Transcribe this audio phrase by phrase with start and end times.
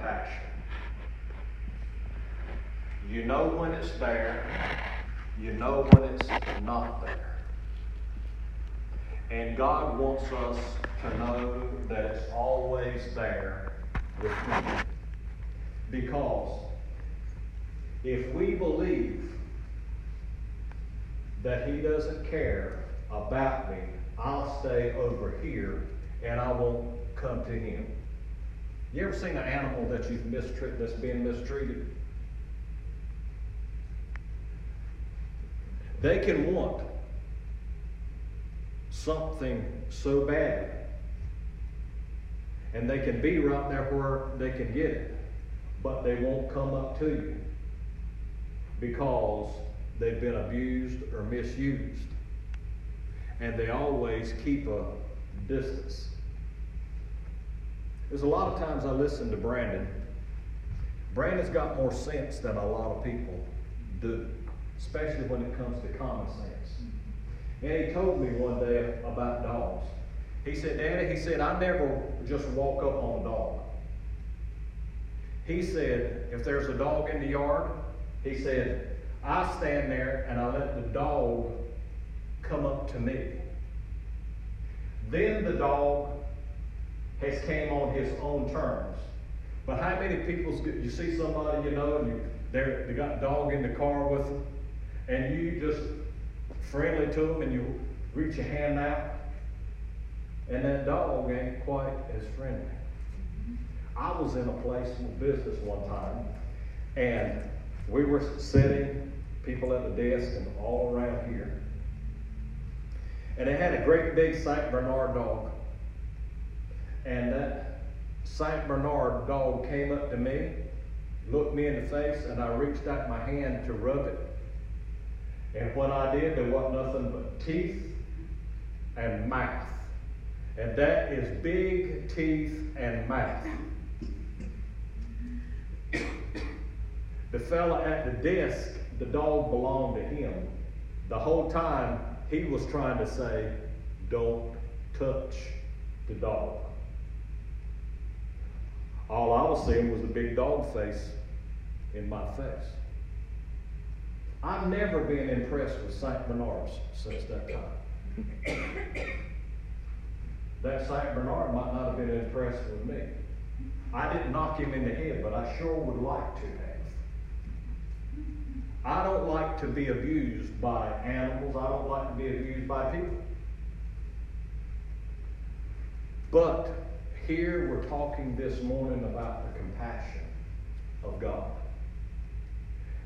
[0.00, 0.42] compassion.
[3.08, 4.44] You know when it's there,
[5.38, 6.28] you know when it's
[6.62, 7.38] not there.
[9.30, 10.58] And God wants us
[11.02, 13.72] to know that it's always there
[14.22, 14.64] with Him.
[15.90, 16.60] Because
[18.04, 19.32] if we believe
[21.42, 23.78] that He doesn't care about me,
[24.18, 25.86] I'll stay over here
[26.22, 27.99] and I won't come to Him.
[28.92, 31.86] You ever seen an animal that you've mistreated that's being mistreated?
[36.02, 36.82] They can want
[38.90, 40.70] something so bad.
[42.74, 45.16] And they can be right there where they can get it.
[45.82, 47.36] But they won't come up to you
[48.80, 49.52] because
[49.98, 52.02] they've been abused or misused.
[53.40, 54.84] And they always keep a
[55.48, 56.08] distance.
[58.10, 59.86] There's a lot of times I listen to Brandon.
[61.14, 63.46] Brandon's got more sense than a lot of people
[64.00, 64.26] do,
[64.78, 66.50] especially when it comes to common sense.
[67.62, 69.86] And he told me one day about dogs.
[70.44, 73.60] He said, Daddy, he said, I never just walk up on a dog.
[75.46, 77.70] He said, if there's a dog in the yard,
[78.24, 81.52] he said, I stand there and I let the dog
[82.42, 83.32] come up to me.
[85.10, 86.19] Then the dog
[87.20, 88.96] has came on his own terms.
[89.66, 93.52] But how many people you see somebody you know and you they got a dog
[93.52, 94.44] in the car with them,
[95.08, 95.82] and you just
[96.70, 97.80] friendly to them and you
[98.12, 99.14] reach your hand out,
[100.48, 102.66] and that dog ain't quite as friendly.
[103.96, 106.26] I was in a place of business one time,
[106.96, 107.40] and
[107.88, 109.12] we were sitting,
[109.44, 111.62] people at the desk and all around here,
[113.38, 115.52] and they had a great big Saint Bernard dog.
[117.04, 117.80] And that
[118.24, 120.52] Saint Bernard dog came up to me,
[121.30, 124.18] looked me in the face, and I reached out my hand to rub it.
[125.54, 127.82] And when I did, there wasn't nothing but teeth
[128.96, 129.66] and mouth.
[130.58, 133.46] And that is big teeth and mouth.
[137.32, 140.48] The fella at the desk, the dog belonged to him.
[141.08, 143.52] The whole time he was trying to say,
[144.10, 144.54] don't
[144.98, 145.34] touch
[146.08, 146.58] the dog.
[149.10, 151.10] All I was seeing was a big dog face
[151.94, 152.68] in my face.
[154.42, 156.28] I've never been impressed with St.
[156.28, 157.64] Bernards since that time.
[160.62, 161.14] that St.
[161.14, 163.02] Bernard might not have been impressed with me.
[163.92, 166.60] I didn't knock him in the head, but I sure would like to have.
[168.84, 171.56] I don't like to be abused by animals.
[171.56, 173.16] I don't like to be abused by people.
[176.30, 176.89] But
[177.30, 180.22] here we're talking this morning about the compassion
[181.04, 181.48] of God.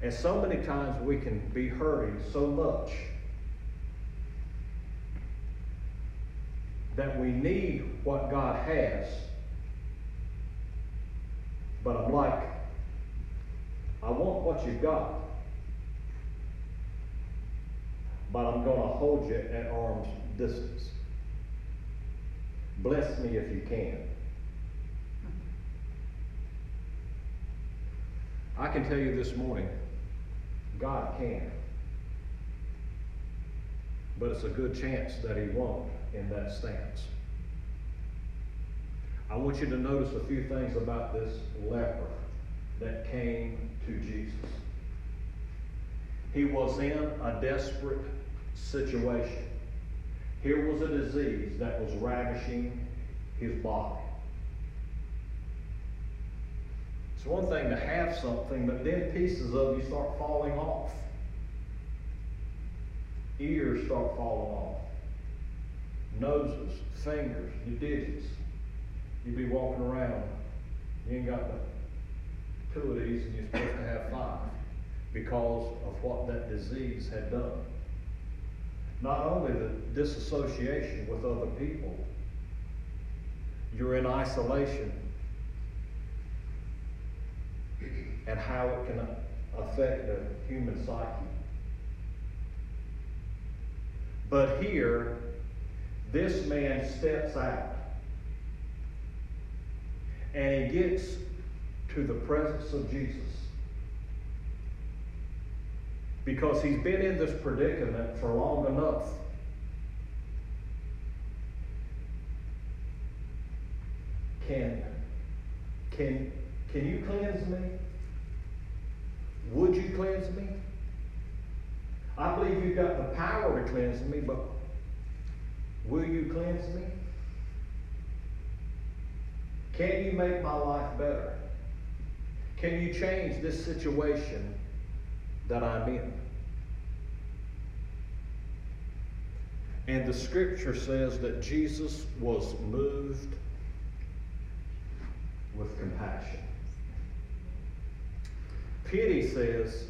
[0.00, 2.90] And so many times we can be hurting so much
[6.96, 9.08] that we need what God has.
[11.82, 12.48] But I'm like,
[14.02, 15.20] I want what you've got.
[18.32, 20.08] But I'm going to hold you at arm's
[20.38, 20.88] distance.
[22.78, 24.13] Bless me if you can.
[28.58, 29.68] I can tell you this morning,
[30.78, 31.50] God can.
[34.18, 37.02] But it's a good chance that He won't in that stance.
[39.28, 42.06] I want you to notice a few things about this leper
[42.78, 44.34] that came to Jesus.
[46.32, 48.04] He was in a desperate
[48.54, 49.48] situation.
[50.42, 52.86] Here was a disease that was ravishing
[53.40, 54.03] his body.
[57.24, 60.92] It's one thing to have something, but then pieces of you start falling off.
[63.40, 64.76] Ears start falling off.
[66.20, 68.26] Noses, fingers, your digits.
[69.24, 70.22] You'd be walking around.
[71.08, 74.50] You ain't got the two of these, and you're supposed to have five
[75.14, 77.52] because of what that disease had done.
[79.00, 82.06] Not only the disassociation with other people,
[83.74, 84.92] you're in isolation
[88.26, 89.06] and how it can
[89.58, 90.18] affect the
[90.48, 91.08] human psyche.
[94.30, 95.18] But here,
[96.12, 97.76] this man steps out
[100.34, 101.16] and he gets
[101.94, 103.20] to the presence of Jesus.
[106.24, 109.04] Because he's been in this predicament for long enough.
[114.48, 114.82] Can,
[115.90, 116.32] can
[116.72, 117.58] Can you cleanse me?
[119.52, 120.48] Would you cleanse me?
[122.16, 124.38] I believe you've got the power to cleanse me, but
[125.86, 126.82] will you cleanse me?
[129.76, 131.36] Can you make my life better?
[132.56, 134.54] Can you change this situation
[135.48, 136.12] that I'm in?
[139.86, 143.34] And the scripture says that Jesus was moved
[145.56, 146.40] with compassion.
[148.84, 149.84] Pity says,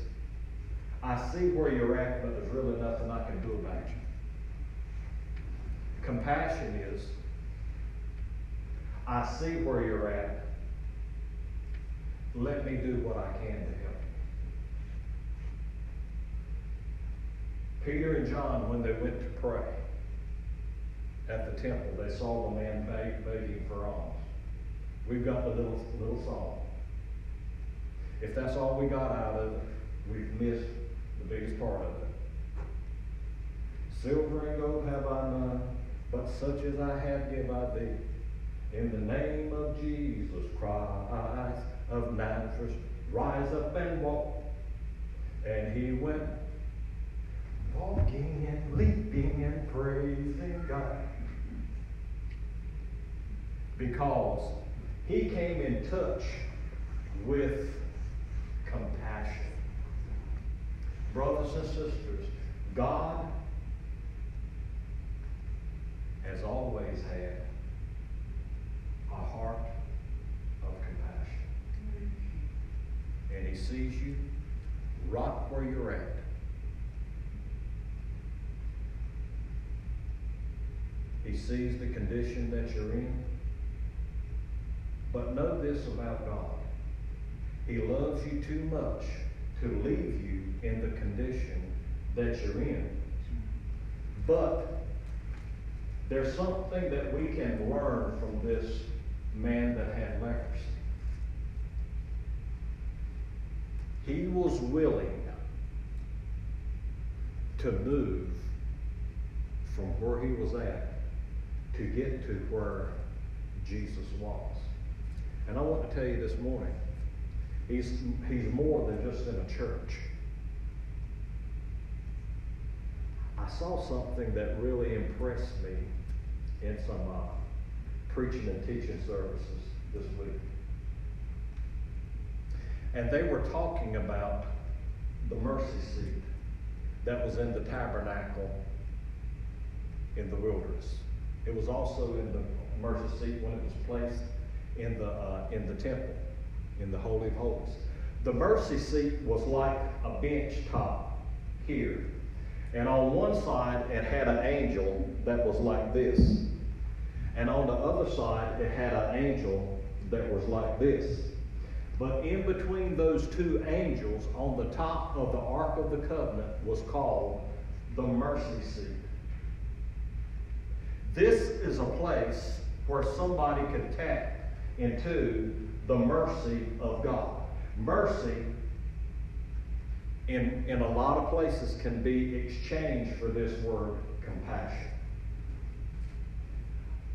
[1.02, 3.94] I see where you're at, but there's really nothing I can do about you.
[6.02, 7.02] Compassion is,
[9.06, 10.46] I see where you're at.
[12.34, 14.00] Let me do what I can to help
[17.84, 17.92] you.
[17.92, 19.74] Peter and John, when they went to pray
[21.28, 24.14] at the temple, they saw the man begging for alms.
[25.08, 26.60] We've got the little, little song.
[28.24, 29.60] If that's all we got out of it,
[30.10, 30.70] we've missed
[31.18, 32.08] the biggest part of it.
[34.02, 35.76] Silver and gold have I none,
[36.10, 37.90] but such as I have give I thee.
[38.72, 41.60] In the name of Jesus Christ
[41.90, 42.72] of Nazareth,
[43.12, 44.42] rise up and walk.
[45.46, 46.22] And he went
[47.78, 50.96] walking and leaping and praising God.
[53.76, 54.50] Because
[55.06, 56.22] he came in touch
[57.26, 57.68] with
[58.78, 59.46] compassion.
[61.12, 62.26] Brothers and sisters,
[62.74, 63.26] God
[66.24, 67.42] has always had
[69.12, 69.58] a heart
[70.62, 72.10] of compassion.
[73.34, 74.16] And He sees you
[75.08, 76.14] right where you're at.
[81.24, 83.24] He sees the condition that you're in.
[85.12, 86.63] But know this about God.
[87.66, 89.04] He loves you too much
[89.60, 91.72] to leave you in the condition
[92.14, 92.90] that you're in.
[94.26, 94.84] But
[96.08, 98.82] there's something that we can learn from this
[99.34, 100.60] man that had leprosy.
[104.06, 105.22] He was willing
[107.58, 108.28] to move
[109.74, 111.00] from where he was at
[111.76, 112.88] to get to where
[113.66, 114.52] Jesus was.
[115.48, 116.74] And I want to tell you this morning,
[117.68, 119.96] he's, he's more than just in a church.
[123.38, 125.76] I saw something that really impressed me
[126.62, 127.28] in some uh,
[128.08, 129.62] preaching and teaching services
[129.92, 130.40] this week.
[132.94, 134.46] And they were talking about
[135.28, 136.22] the mercy seat
[137.04, 138.64] that was in the tabernacle
[140.16, 140.94] in the wilderness.
[141.44, 142.42] It was also in the
[142.80, 144.22] mercy seat when it was placed
[144.78, 146.14] in the, uh, in the temple,
[146.80, 147.74] in the Holy of Holies.
[148.24, 151.20] The mercy seat was like a bench top
[151.66, 152.06] here.
[152.72, 156.46] And on one side, it had an angel that was like this.
[157.36, 159.80] And on the other side, it had an angel
[160.10, 161.20] that was like this.
[161.98, 166.64] But in between those two angels, on the top of the Ark of the Covenant,
[166.64, 167.48] was called
[167.94, 168.86] the mercy seat.
[171.14, 175.54] This is a place where somebody could tap into
[175.86, 177.42] the mercy of God.
[177.76, 178.44] Mercy,
[180.28, 184.88] in, in a lot of places, can be exchanged for this word compassion.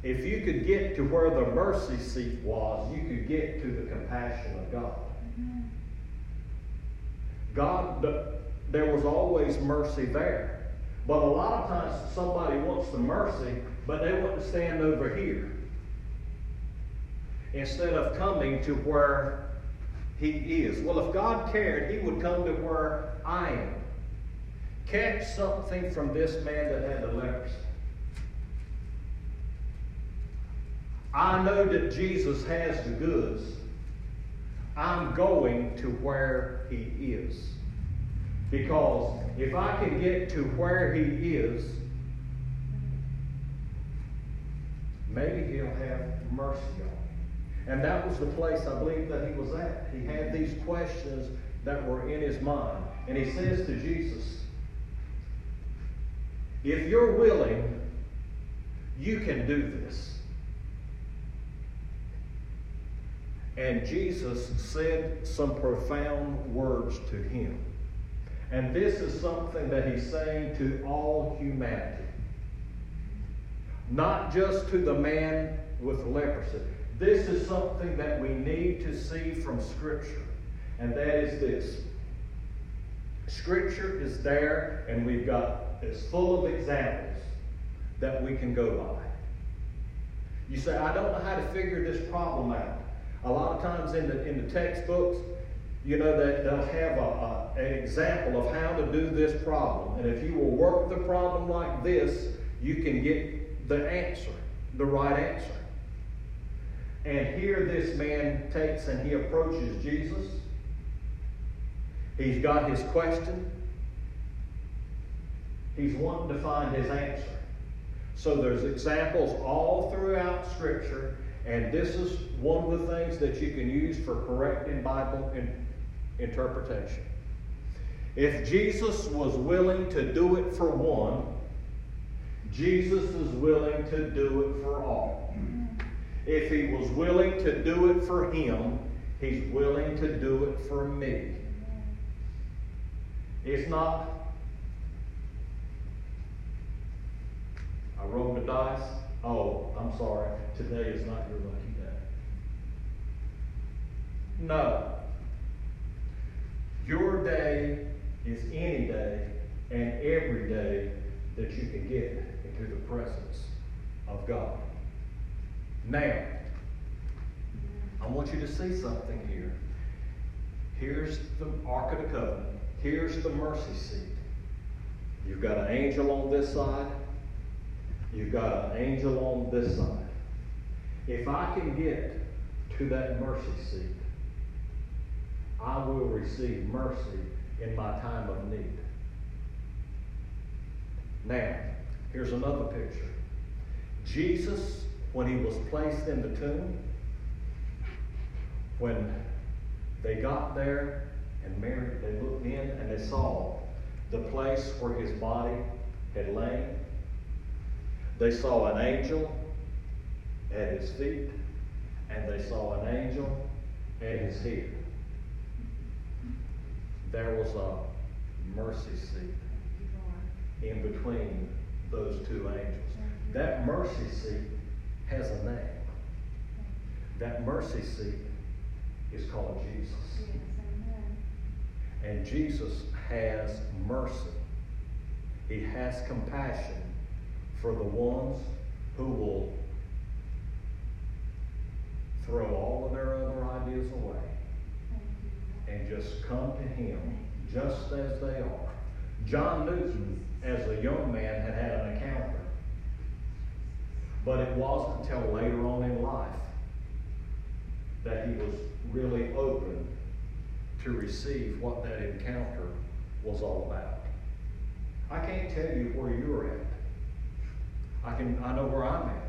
[0.04, 3.90] If you could get to where the mercy seat was, you could get to the
[3.90, 4.96] compassion of God.
[7.54, 8.06] God,
[8.72, 10.68] there was always mercy there.
[11.08, 13.56] But a lot of times somebody wants the mercy,
[13.88, 15.59] but they want to stand over here
[17.54, 19.50] instead of coming to where
[20.20, 20.82] he is.
[20.82, 23.76] Well, if God cared, he would come to where I am.
[24.86, 27.56] Catch something from this man that had the leprosy.
[31.14, 33.44] I know that Jesus has the goods.
[34.76, 37.50] I'm going to where he is.
[38.52, 41.66] Because if I can get to where he is,
[45.08, 47.09] maybe he'll have mercy on me.
[47.70, 49.90] And that was the place I believe that he was at.
[49.94, 51.30] He had these questions
[51.64, 52.84] that were in his mind.
[53.08, 54.40] And he says to Jesus,
[56.64, 57.80] If you're willing,
[59.00, 60.18] you can do this.
[63.56, 67.64] And Jesus said some profound words to him.
[68.52, 72.04] And this is something that he's saying to all humanity.
[73.92, 76.62] Not just to the man with leprosy.
[77.00, 80.22] This is something that we need to see from Scripture,
[80.80, 81.82] and that is this.
[83.28, 87.24] Scripture is there, and we've got, it's full of examples
[88.02, 89.02] that we can go by.
[90.50, 92.80] You say, I don't know how to figure this problem out.
[93.24, 95.20] A lot of times in the, in the textbooks,
[95.86, 100.00] you know, that they'll have a, a, an example of how to do this problem.
[100.00, 104.32] And if you will work the problem like this, you can get the answer,
[104.76, 105.59] the right answer.
[107.06, 110.26] And here this man takes and he approaches Jesus.
[112.18, 113.50] He's got his question.
[115.78, 117.40] He's wanting to find his answer.
[118.16, 121.16] So there's examples all throughout Scripture,
[121.46, 125.66] and this is one of the things that you can use for correcting Bible in,
[126.20, 127.04] interpretation.
[128.18, 131.24] If Jesus was willing to do it for one,
[132.52, 135.19] Jesus is willing to do it for all.
[136.30, 138.78] If he was willing to do it for him,
[139.20, 141.32] he's willing to do it for me.
[143.44, 144.10] It's not,
[148.00, 148.88] I rolled the dice.
[149.24, 150.30] Oh, I'm sorry.
[150.56, 151.98] Today is not your lucky day.
[154.42, 155.00] No.
[156.86, 157.88] Your day
[158.28, 159.30] is any day
[159.72, 160.92] and every day
[161.38, 163.46] that you can get into the presence
[164.08, 164.60] of God.
[165.90, 168.04] Now, mm-hmm.
[168.04, 169.54] I want you to see something here.
[170.80, 172.60] Here's the Ark of the Covenant.
[172.82, 174.16] Here's the mercy seat.
[175.28, 176.88] You've got an angel on this side.
[178.14, 180.06] You've got an angel on this side.
[181.08, 182.22] If I can get
[182.78, 183.96] to that mercy seat,
[185.60, 187.20] I will receive mercy
[187.62, 188.78] in my time of need.
[191.26, 191.56] Now,
[192.14, 193.10] here's another picture.
[194.06, 196.78] Jesus, when he was placed in the tomb,
[198.78, 199.14] when
[200.04, 201.10] they got there
[201.44, 203.60] and Mary, they looked in and they saw
[204.12, 205.58] the place where his body
[206.14, 206.80] had lain.
[208.18, 209.34] They saw an angel
[210.54, 211.30] at his feet,
[212.10, 213.50] and they saw an angel
[214.02, 214.74] at his head.
[217.12, 217.78] There was a
[218.56, 219.34] mercy seat
[220.68, 221.50] in between
[221.92, 222.84] those two angels.
[223.32, 224.59] That mercy seat
[225.10, 225.58] has a name.
[227.20, 228.20] That mercy seat
[229.12, 230.30] is called Jesus.
[232.04, 234.14] And Jesus has mercy.
[235.48, 236.82] He has compassion
[237.62, 238.42] for the ones
[238.96, 239.54] who will
[242.26, 244.20] throw all of their other ideas away
[245.68, 247.00] and just come to Him
[247.52, 248.70] just as they are.
[249.26, 252.40] John Newton, as a young man, had had an encounter.
[254.26, 256.30] But it wasn't until later on in life
[258.04, 258.56] that he was
[258.92, 259.88] really open
[260.84, 262.68] to receive what that encounter
[263.24, 264.00] was all about.
[265.12, 266.66] I can't tell you where you're at.
[268.06, 269.26] I can I know where I'm at.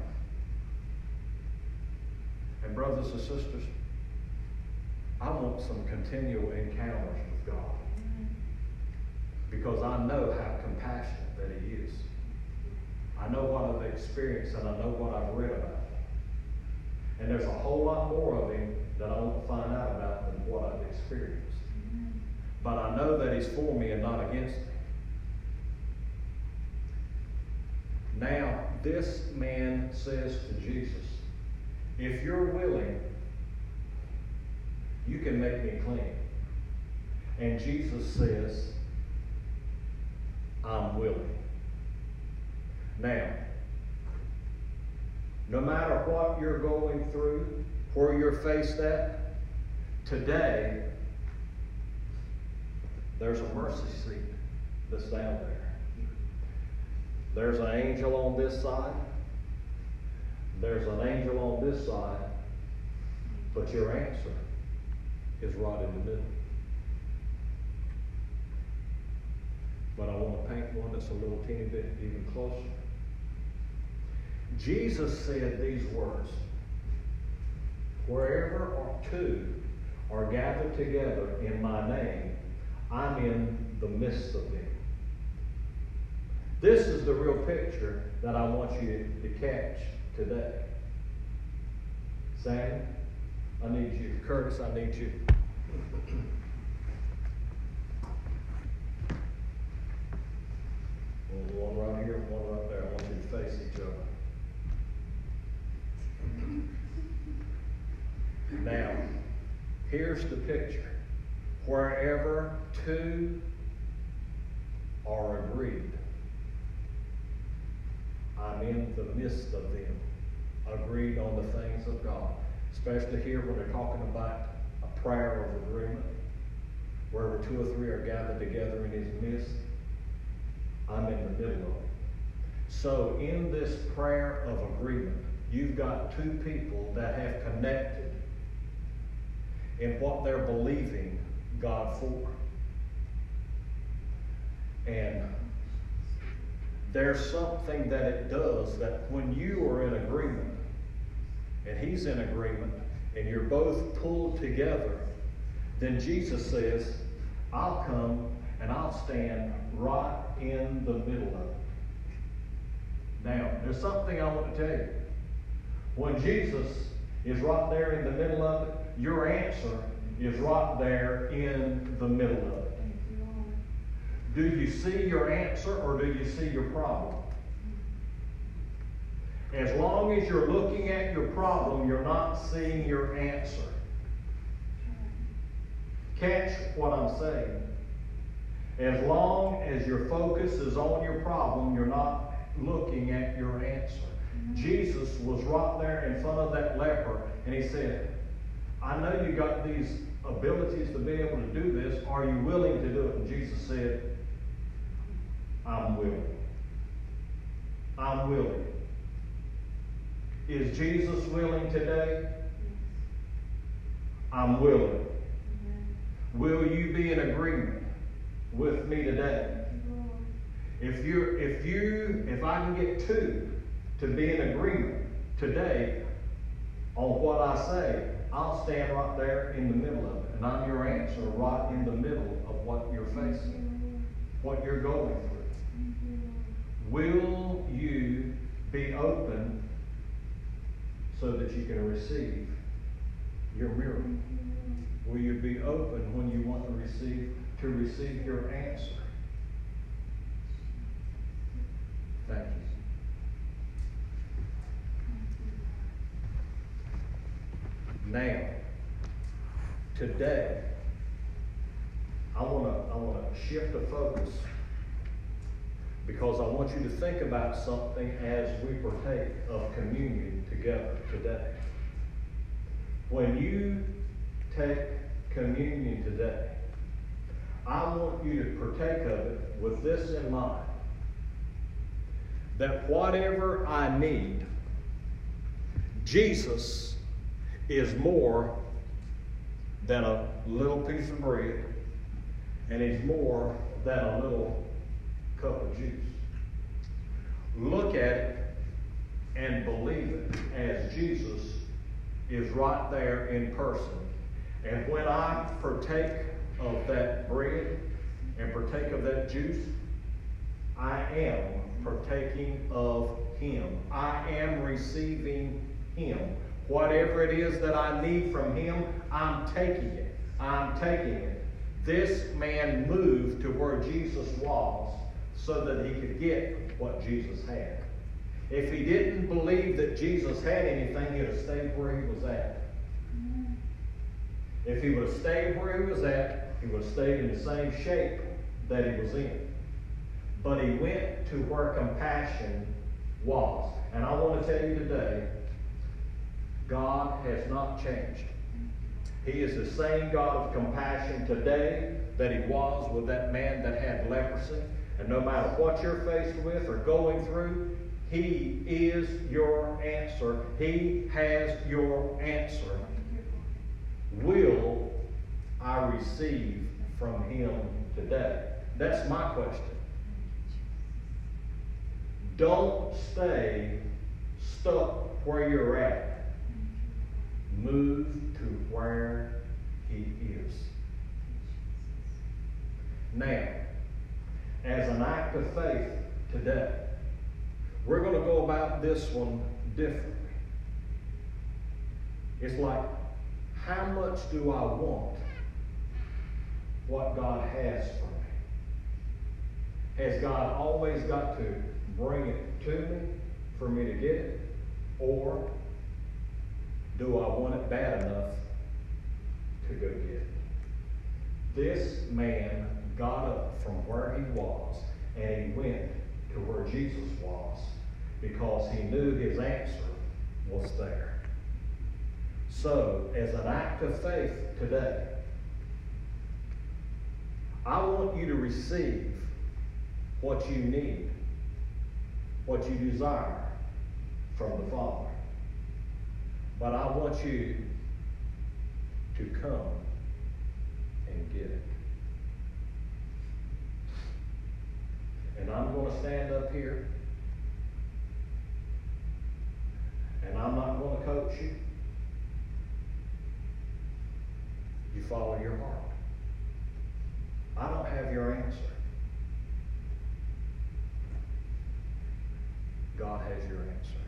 [2.64, 3.64] And brothers and sisters,
[5.20, 7.74] I want some continual encounters with God.
[9.50, 11.92] Because I know how compassionate that He is.
[13.22, 15.80] I know what I've experienced and I know what I've read about.
[17.20, 20.32] And there's a whole lot more of Him that I want to find out about
[20.32, 21.46] than what I've experienced.
[22.62, 24.64] But I know that He's for me and not against me.
[28.18, 31.04] Now, this man says to Jesus,
[31.98, 33.00] If you're willing,
[35.06, 36.16] you can make me clean.
[37.38, 38.72] And Jesus says,
[40.62, 41.39] I'm willing.
[43.00, 43.30] Now,
[45.48, 47.64] no matter what you're going through,
[47.94, 49.36] where you're faced at,
[50.04, 50.84] today,
[53.18, 54.34] there's a mercy seat
[54.90, 55.74] that's down there.
[57.34, 58.92] There's an angel on this side.
[60.60, 62.18] There's an angel on this side.
[63.54, 64.32] But your answer
[65.40, 66.24] is right in the middle.
[69.96, 72.79] But I want to paint one that's a little teeny bit even closer.
[74.58, 76.30] Jesus said these words
[78.06, 78.70] Wherever
[79.10, 79.54] two
[80.10, 82.36] are gathered together in my name,
[82.90, 84.66] I'm in the midst of them.
[86.60, 89.78] This is the real picture that I want you to catch
[90.16, 90.64] today.
[92.42, 92.82] Sam,
[93.64, 94.20] I need you.
[94.26, 95.12] Curtis, I need you.
[101.54, 102.82] One right here, one right there.
[102.82, 104.09] I want you to face each other.
[108.50, 108.96] Now,
[109.90, 110.88] here's the picture.
[111.66, 113.40] Wherever two
[115.06, 115.90] are agreed,
[118.38, 120.00] I'm in the midst of them,
[120.72, 122.34] agreed on the things of God.
[122.72, 124.48] Especially here when they're talking about
[124.82, 126.04] a prayer of agreement.
[127.12, 129.50] Wherever two or three are gathered together in his midst,
[130.88, 131.88] I'm in the middle of it.
[132.68, 135.16] So in this prayer of agreement,
[135.52, 138.12] you've got two people that have connected
[139.80, 141.18] in what they're believing
[141.60, 142.28] God for.
[144.86, 145.22] And
[146.92, 150.54] there's something that it does that when you are in agreement,
[151.66, 152.72] and he's in agreement,
[153.16, 154.98] and you're both pulled together,
[155.78, 156.96] then Jesus says,
[157.52, 161.56] I'll come and I'll stand right in the middle of it.
[163.24, 164.88] Now, there's something I want to tell you.
[165.96, 166.66] When Jesus
[167.24, 169.82] is right there in the middle of it, your answer
[170.20, 172.70] is right there in the middle of it.
[174.34, 177.16] Do you see your answer or do you see your problem?
[179.52, 183.62] As long as you're looking at your problem, you're not seeing your answer.
[186.20, 187.62] Catch what I'm saying.
[188.78, 193.94] As long as your focus is on your problem, you're not looking at your answer.
[194.36, 194.62] Mm-hmm.
[194.62, 198.14] Jesus was right there in front of that leper, and he said,
[198.82, 202.04] I know you got these abilities to be able to do this.
[202.06, 203.16] Are you willing to do it?
[203.16, 204.16] And Jesus said,
[205.66, 206.36] I'm willing.
[207.98, 208.66] I'm willing.
[210.48, 212.28] Is Jesus willing today?
[214.32, 215.06] I'm willing.
[216.34, 217.82] Will you be in agreement
[218.52, 219.64] with me today?
[220.80, 223.50] If you if you if I can get two
[223.98, 225.06] to be in agreement
[225.38, 226.04] today
[226.94, 230.34] on what I say, I'll stand right there in the middle of it.
[230.36, 234.04] And I'm your answer right in the middle of what you're facing,
[234.42, 235.40] what you're going through.
[236.90, 238.32] Will you
[238.72, 239.62] be open
[241.18, 242.48] so that you can receive
[243.56, 244.10] your miracle?
[245.06, 248.86] Will you be open when you want to receive to receive your answer?
[252.28, 252.69] Thank you.
[258.10, 258.40] Now,
[259.96, 260.64] today,
[262.36, 264.30] I want to I want to shift the focus
[266.08, 271.52] because I want you to think about something as we partake of communion together today.
[273.10, 273.84] When you
[274.56, 274.88] take
[275.32, 276.48] communion today,
[277.64, 280.66] I want you to partake of it with this in mind
[282.58, 284.44] that whatever I need,
[286.04, 286.90] Jesus
[287.70, 288.58] is more
[289.86, 291.64] than a little piece of bread,
[292.68, 294.66] and he's more than a little
[295.40, 295.94] cup of juice.
[297.56, 298.36] Look at it
[299.36, 301.42] and believe it as Jesus
[302.28, 303.98] is right there in person.
[304.68, 306.24] And when I partake
[306.58, 307.78] of that bread
[308.38, 309.64] and partake of that juice,
[310.76, 313.78] I am partaking of Him.
[313.92, 316.36] I am receiving Him.
[316.70, 320.16] Whatever it is that I need from him, I'm taking it.
[320.38, 321.44] I'm taking it.
[321.84, 324.94] This man moved to where Jesus was
[325.36, 327.78] so that he could get what Jesus had.
[328.50, 332.62] If he didn't believe that Jesus had anything, he'd have stayed where he was at.
[334.64, 337.42] If he would have stayed where he was at, he would have stayed in the
[337.42, 338.20] same shape
[338.68, 339.52] that he was in.
[340.44, 342.64] But he went to where compassion
[343.24, 343.72] was.
[343.92, 345.26] And I want to tell you today,
[346.70, 348.22] God has not changed.
[349.26, 353.82] He is the same God of compassion today that he was with that man that
[353.82, 354.62] had leprosy.
[355.00, 357.76] And no matter what you're faced with or going through,
[358.10, 360.44] he is your answer.
[360.58, 362.78] He has your answer.
[364.22, 364.92] Will
[365.60, 367.60] I receive from him
[367.96, 368.46] today?
[368.78, 369.64] That's my question.
[372.36, 373.80] Don't stay
[374.40, 376.09] stuck where you're at
[377.62, 378.44] move to
[378.74, 379.42] where
[379.88, 380.54] he is.
[383.14, 383.48] Now,
[384.64, 385.90] as an act of faith
[386.32, 386.72] today,
[387.86, 389.42] we're going to go about this one
[389.76, 390.14] differently.
[392.40, 392.84] It's like,
[393.64, 395.16] how much do I want
[396.88, 398.20] what God has for me?
[399.96, 401.62] Has God always got to
[401.96, 403.00] bring it to me
[403.58, 404.40] for me to get it?
[404.98, 405.50] Or
[407.00, 408.34] do I want it bad enough
[409.68, 410.28] to go get it.
[411.56, 414.76] This man got up from where he was
[415.16, 415.90] and he went
[416.34, 417.58] to where Jesus was
[418.20, 419.72] because he knew his answer
[420.50, 421.22] was there.
[422.50, 425.06] So, as an act of faith today,
[427.64, 429.10] I want you to receive
[430.20, 431.10] what you need,
[432.44, 433.48] what you desire
[434.36, 435.06] from the Father.
[436.60, 437.56] But I want you
[439.16, 439.72] to come
[441.08, 441.62] and get it.
[445.38, 446.86] And I'm going to stand up here.
[450.22, 451.54] And I'm not going to coach you.
[454.94, 455.78] You follow your heart.
[457.56, 458.58] I don't have your answer.
[462.98, 464.00] God has your answer.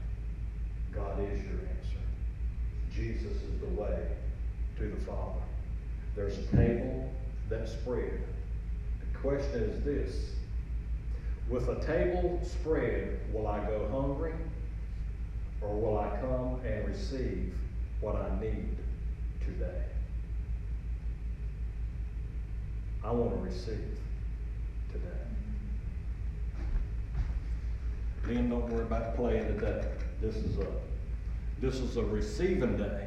[0.92, 1.81] God is your answer.
[2.94, 4.06] Jesus is the way
[4.78, 5.40] to the Father.
[6.14, 7.10] There's a table
[7.48, 8.20] that's spread.
[9.00, 10.30] The question is this
[11.48, 14.34] With a table spread, will I go hungry
[15.60, 17.54] or will I come and receive
[18.00, 18.76] what I need
[19.40, 19.84] today?
[23.04, 23.98] I want to receive
[24.92, 25.08] today.
[28.24, 29.84] Then don't worry about playing today.
[30.20, 30.66] This is a
[31.62, 33.06] this is a receiving day.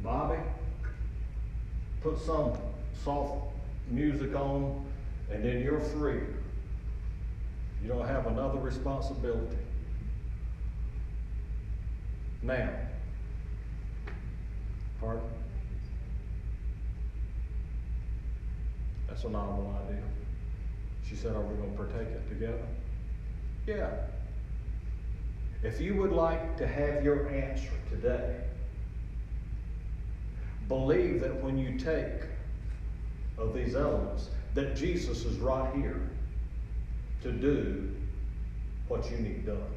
[0.00, 0.38] Bobby,
[2.02, 2.52] put some
[3.02, 3.52] soft
[3.90, 4.86] music on,
[5.28, 6.20] and then you're free.
[7.82, 9.56] You don't have another responsibility.
[12.42, 12.70] Now,
[15.00, 15.24] pardon?
[19.08, 20.02] That's a novel idea.
[21.08, 22.66] She said, Are we going to partake it together?
[23.66, 23.90] Yeah.
[25.62, 28.36] If you would like to have your answer today,
[30.68, 32.28] believe that when you take
[33.38, 36.08] of these elements, that Jesus is right here
[37.22, 37.94] to do
[38.88, 39.73] what you need done.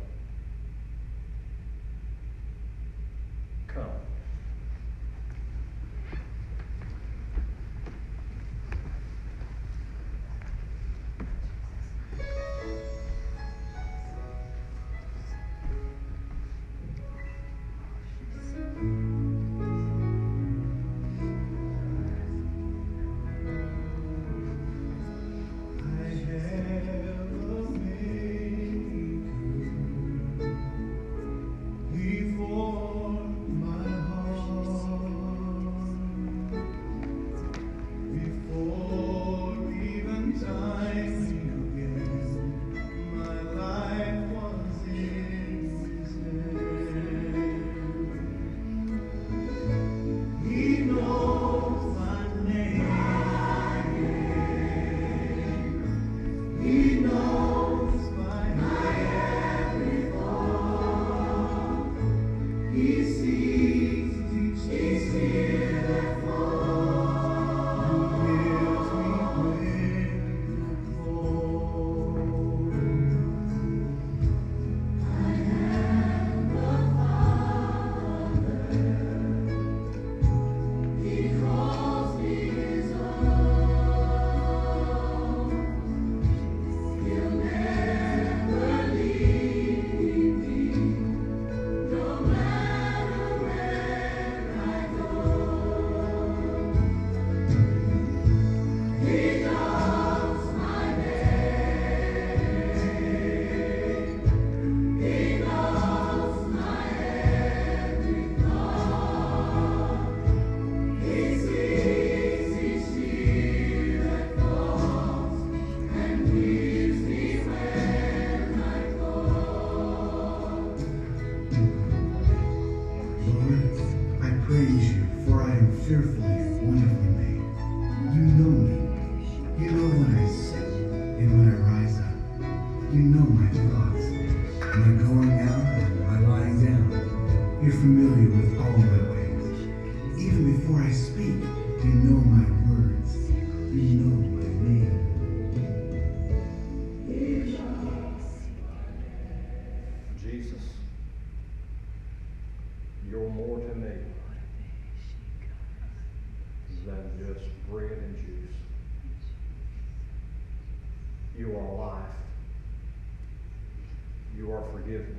[164.87, 165.17] forgiveness,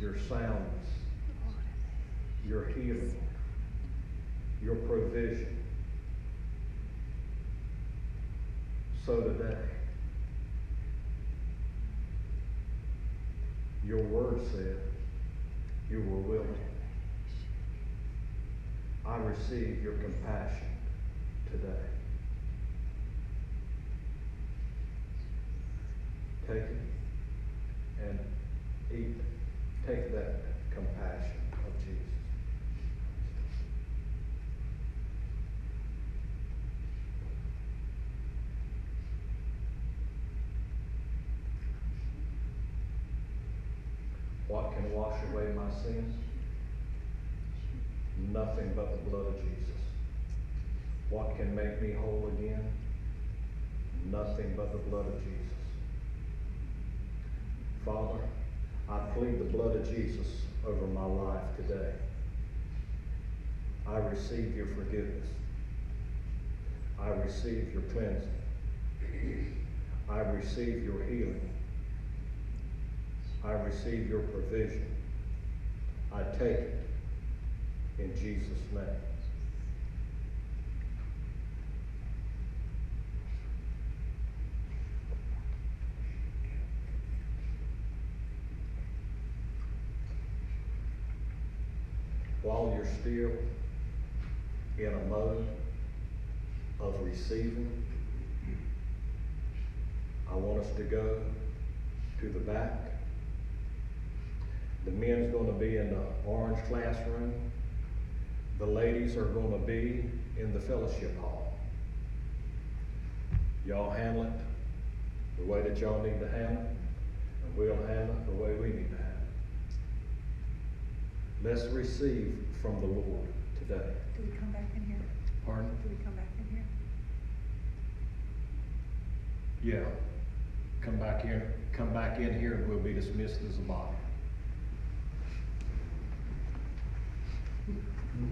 [0.00, 0.88] your soundness,
[2.46, 3.14] your healing,
[4.62, 5.58] your provision.
[9.04, 9.58] So today,
[13.84, 14.78] your word said
[15.90, 16.56] you were willing.
[19.04, 20.68] I receive your compassion
[21.50, 21.68] today.
[26.46, 26.91] Take it
[28.94, 29.16] eat.
[29.86, 30.42] Take that
[30.74, 31.98] compassion of Jesus.
[44.48, 46.14] What can wash away my sins?
[48.32, 49.80] Nothing but the blood of Jesus.
[51.10, 52.72] What can make me whole again?
[54.10, 55.52] Nothing but the blood of Jesus.
[57.84, 58.20] Father,
[58.92, 60.26] I plead the blood of Jesus
[60.66, 61.92] over my life today.
[63.88, 65.28] I receive your forgiveness.
[67.00, 68.28] I receive your cleansing.
[70.10, 71.48] I receive your healing.
[73.42, 74.86] I receive your provision.
[76.12, 76.80] I take it
[77.98, 79.11] in Jesus' name.
[92.42, 93.30] While you're still
[94.78, 95.46] in a mode
[96.80, 97.84] of receiving,
[100.28, 101.20] I want us to go
[102.20, 102.80] to the back.
[104.84, 107.32] The men's going to be in the orange classroom.
[108.58, 111.54] The ladies are going to be in the fellowship hall.
[113.64, 114.32] Y'all handle it
[115.38, 116.76] the way that y'all need to handle it,
[117.44, 119.01] and we'll handle it the way we need to handle it.
[121.44, 123.28] Let's receive from the Lord
[123.58, 123.94] today.
[124.16, 125.00] Do we come back in here?
[125.44, 125.70] Pardon?
[125.82, 126.64] Do we come back in here?
[129.64, 129.88] Yeah.
[130.82, 133.96] Come back here, come back in here and we'll be dismissed as a body.
[137.70, 138.26] Mm-hmm.